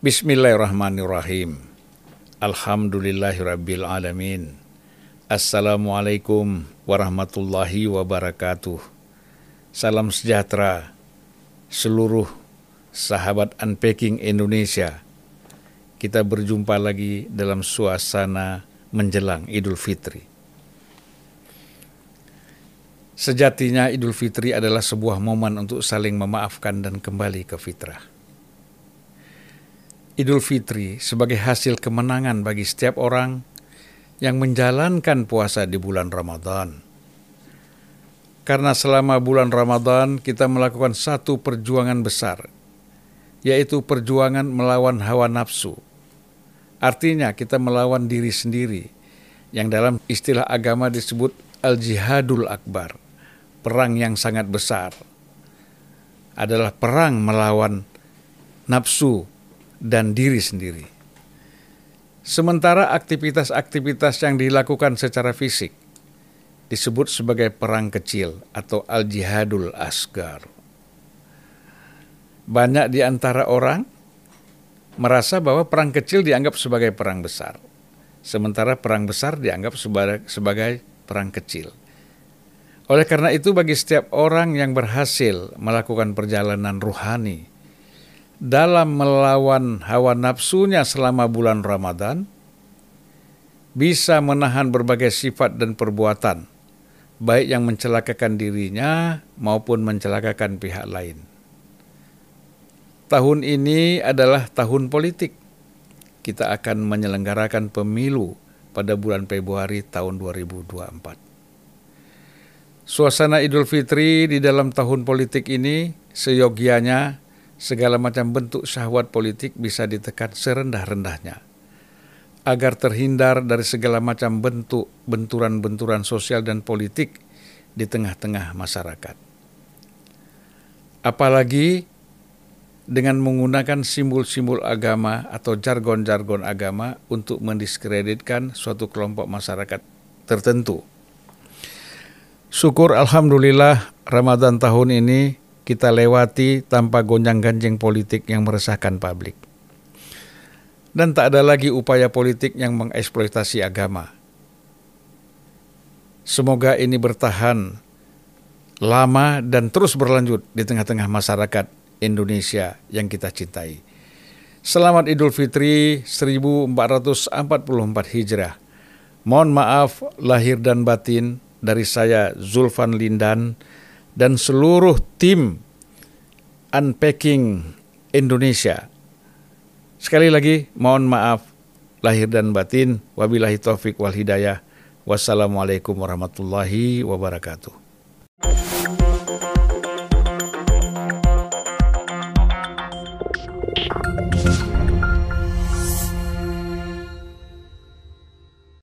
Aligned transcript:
Bismillahirrahmanirrahim. 0.00 1.60
Alhamdulillahirabbil 2.40 3.84
alamin. 3.84 4.56
Assalamualaikum 5.28 6.64
warahmatullahi 6.88 7.84
wabarakatuh. 7.84 8.80
Salam 9.76 10.08
sejahtera 10.08 10.96
seluruh 11.68 12.32
sahabat 12.96 13.52
Unpacking 13.60 14.24
Indonesia. 14.24 15.04
Kita 16.00 16.24
berjumpa 16.24 16.80
lagi 16.80 17.28
dalam 17.28 17.60
suasana 17.60 18.64
menjelang 18.96 19.52
Idul 19.52 19.76
Fitri. 19.76 20.24
Sejatinya 23.20 23.92
Idul 23.92 24.16
Fitri 24.16 24.56
adalah 24.56 24.80
sebuah 24.80 25.20
momen 25.20 25.60
untuk 25.60 25.84
saling 25.84 26.16
memaafkan 26.16 26.80
dan 26.80 27.04
kembali 27.04 27.44
ke 27.44 27.60
fitrah. 27.60 28.19
Idul 30.18 30.42
Fitri 30.42 30.98
sebagai 30.98 31.38
hasil 31.38 31.78
kemenangan 31.78 32.42
bagi 32.42 32.66
setiap 32.66 32.98
orang 32.98 33.46
yang 34.18 34.42
menjalankan 34.42 35.30
puasa 35.30 35.70
di 35.70 35.78
bulan 35.78 36.10
Ramadan. 36.10 36.82
Karena 38.42 38.74
selama 38.74 39.22
bulan 39.22 39.54
Ramadan 39.54 40.18
kita 40.18 40.50
melakukan 40.50 40.98
satu 40.98 41.38
perjuangan 41.38 42.02
besar, 42.02 42.50
yaitu 43.46 43.86
perjuangan 43.86 44.50
melawan 44.50 44.98
hawa 44.98 45.30
nafsu. 45.30 45.78
Artinya 46.82 47.30
kita 47.30 47.62
melawan 47.62 48.10
diri 48.10 48.34
sendiri, 48.34 48.90
yang 49.54 49.70
dalam 49.70 50.02
istilah 50.10 50.42
agama 50.42 50.90
disebut 50.90 51.30
al-jihadul 51.62 52.50
akbar 52.50 52.98
perang 53.60 53.94
yang 53.94 54.16
sangat 54.16 54.48
besar 54.48 54.90
adalah 56.34 56.72
perang 56.72 57.20
melawan 57.20 57.84
nafsu 58.64 59.28
dan 59.80 60.12
diri 60.12 60.38
sendiri. 60.38 60.86
Sementara 62.20 62.92
aktivitas-aktivitas 62.94 64.22
yang 64.22 64.36
dilakukan 64.38 64.94
secara 64.94 65.32
fisik 65.34 65.74
disebut 66.70 67.10
sebagai 67.10 67.50
perang 67.50 67.90
kecil 67.90 68.46
atau 68.54 68.86
al-jihadul 68.86 69.74
asgar. 69.74 70.46
Banyak 72.46 72.94
di 72.94 73.02
antara 73.02 73.50
orang 73.50 73.82
merasa 74.94 75.42
bahwa 75.42 75.66
perang 75.66 75.90
kecil 75.90 76.22
dianggap 76.22 76.54
sebagai 76.54 76.94
perang 76.94 77.26
besar, 77.26 77.58
sementara 78.22 78.78
perang 78.78 79.10
besar 79.10 79.34
dianggap 79.34 79.74
sebagai, 80.30 80.86
perang 81.10 81.34
kecil. 81.34 81.74
Oleh 82.86 83.06
karena 83.06 83.34
itu 83.34 83.50
bagi 83.50 83.74
setiap 83.74 84.14
orang 84.14 84.54
yang 84.54 84.70
berhasil 84.70 85.54
melakukan 85.58 86.14
perjalanan 86.14 86.78
ruhani 86.78 87.49
dalam 88.40 88.96
melawan 88.96 89.84
hawa 89.84 90.16
nafsunya 90.16 90.80
selama 90.80 91.28
bulan 91.28 91.60
Ramadan 91.60 92.24
bisa 93.76 94.16
menahan 94.24 94.72
berbagai 94.72 95.12
sifat 95.12 95.60
dan 95.60 95.76
perbuatan 95.76 96.48
baik 97.20 97.46
yang 97.52 97.68
mencelakakan 97.68 98.40
dirinya 98.40 99.20
maupun 99.36 99.84
mencelakakan 99.84 100.56
pihak 100.56 100.88
lain. 100.88 101.20
Tahun 103.12 103.44
ini 103.44 104.00
adalah 104.00 104.48
tahun 104.48 104.88
politik. 104.88 105.36
Kita 106.24 106.48
akan 106.56 106.88
menyelenggarakan 106.88 107.68
pemilu 107.68 108.40
pada 108.72 108.96
bulan 108.96 109.28
Februari 109.28 109.84
tahun 109.84 110.16
2024. 110.16 112.88
Suasana 112.88 113.44
Idul 113.44 113.68
Fitri 113.68 114.24
di 114.26 114.40
dalam 114.40 114.72
tahun 114.72 115.04
politik 115.04 115.52
ini 115.52 115.92
seyogianya 116.10 117.19
segala 117.60 118.00
macam 118.00 118.32
bentuk 118.32 118.64
syahwat 118.64 119.12
politik 119.12 119.52
bisa 119.52 119.84
ditekan 119.84 120.32
serendah-rendahnya 120.32 121.44
agar 122.48 122.72
terhindar 122.72 123.44
dari 123.44 123.60
segala 123.68 124.00
macam 124.00 124.40
bentuk 124.40 124.88
benturan-benturan 125.04 126.00
sosial 126.08 126.40
dan 126.40 126.64
politik 126.64 127.20
di 127.76 127.84
tengah-tengah 127.84 128.56
masyarakat. 128.56 129.12
Apalagi 131.04 131.84
dengan 132.88 133.20
menggunakan 133.20 133.84
simbol-simbol 133.84 134.64
agama 134.64 135.28
atau 135.28 135.54
jargon-jargon 135.54 136.42
agama 136.42 136.96
untuk 137.12 137.38
mendiskreditkan 137.44 138.56
suatu 138.56 138.88
kelompok 138.88 139.28
masyarakat 139.28 139.84
tertentu. 140.24 140.82
Syukur 142.50 142.98
Alhamdulillah 142.98 143.94
Ramadan 144.08 144.58
tahun 144.58 145.04
ini 145.04 145.39
kita 145.70 145.94
lewati 145.94 146.66
tanpa 146.66 147.06
gonjang-ganjing 147.06 147.78
politik 147.78 148.26
yang 148.26 148.42
meresahkan 148.42 148.98
publik. 148.98 149.38
Dan 150.90 151.14
tak 151.14 151.30
ada 151.30 151.46
lagi 151.46 151.70
upaya 151.70 152.10
politik 152.10 152.58
yang 152.58 152.74
mengeksploitasi 152.74 153.62
agama. 153.62 154.10
Semoga 156.26 156.74
ini 156.74 156.98
bertahan 156.98 157.78
lama 158.82 159.38
dan 159.46 159.70
terus 159.70 159.94
berlanjut 159.94 160.42
di 160.50 160.66
tengah-tengah 160.66 161.06
masyarakat 161.06 161.70
Indonesia 162.02 162.74
yang 162.90 163.06
kita 163.06 163.30
cintai. 163.30 163.78
Selamat 164.66 165.06
Idul 165.06 165.30
Fitri 165.30 166.02
1444 166.02 167.30
Hijrah. 168.10 168.58
Mohon 169.22 169.50
maaf 169.54 170.02
lahir 170.18 170.58
dan 170.58 170.82
batin 170.82 171.38
dari 171.62 171.86
saya 171.86 172.34
Zulfan 172.34 172.98
Lindan 172.98 173.54
dan 174.14 174.38
seluruh 174.38 174.98
tim 175.18 175.62
Unpacking 176.70 177.74
Indonesia. 178.14 178.86
Sekali 179.98 180.30
lagi 180.30 180.70
mohon 180.78 181.10
maaf 181.10 181.50
lahir 181.98 182.30
dan 182.30 182.54
batin. 182.54 183.02
Wabillahi 183.18 183.58
taufik 183.58 183.98
wal 183.98 184.14
hidayah. 184.14 184.62
Wassalamualaikum 185.02 185.98
warahmatullahi 185.98 187.02
wabarakatuh. 187.02 187.89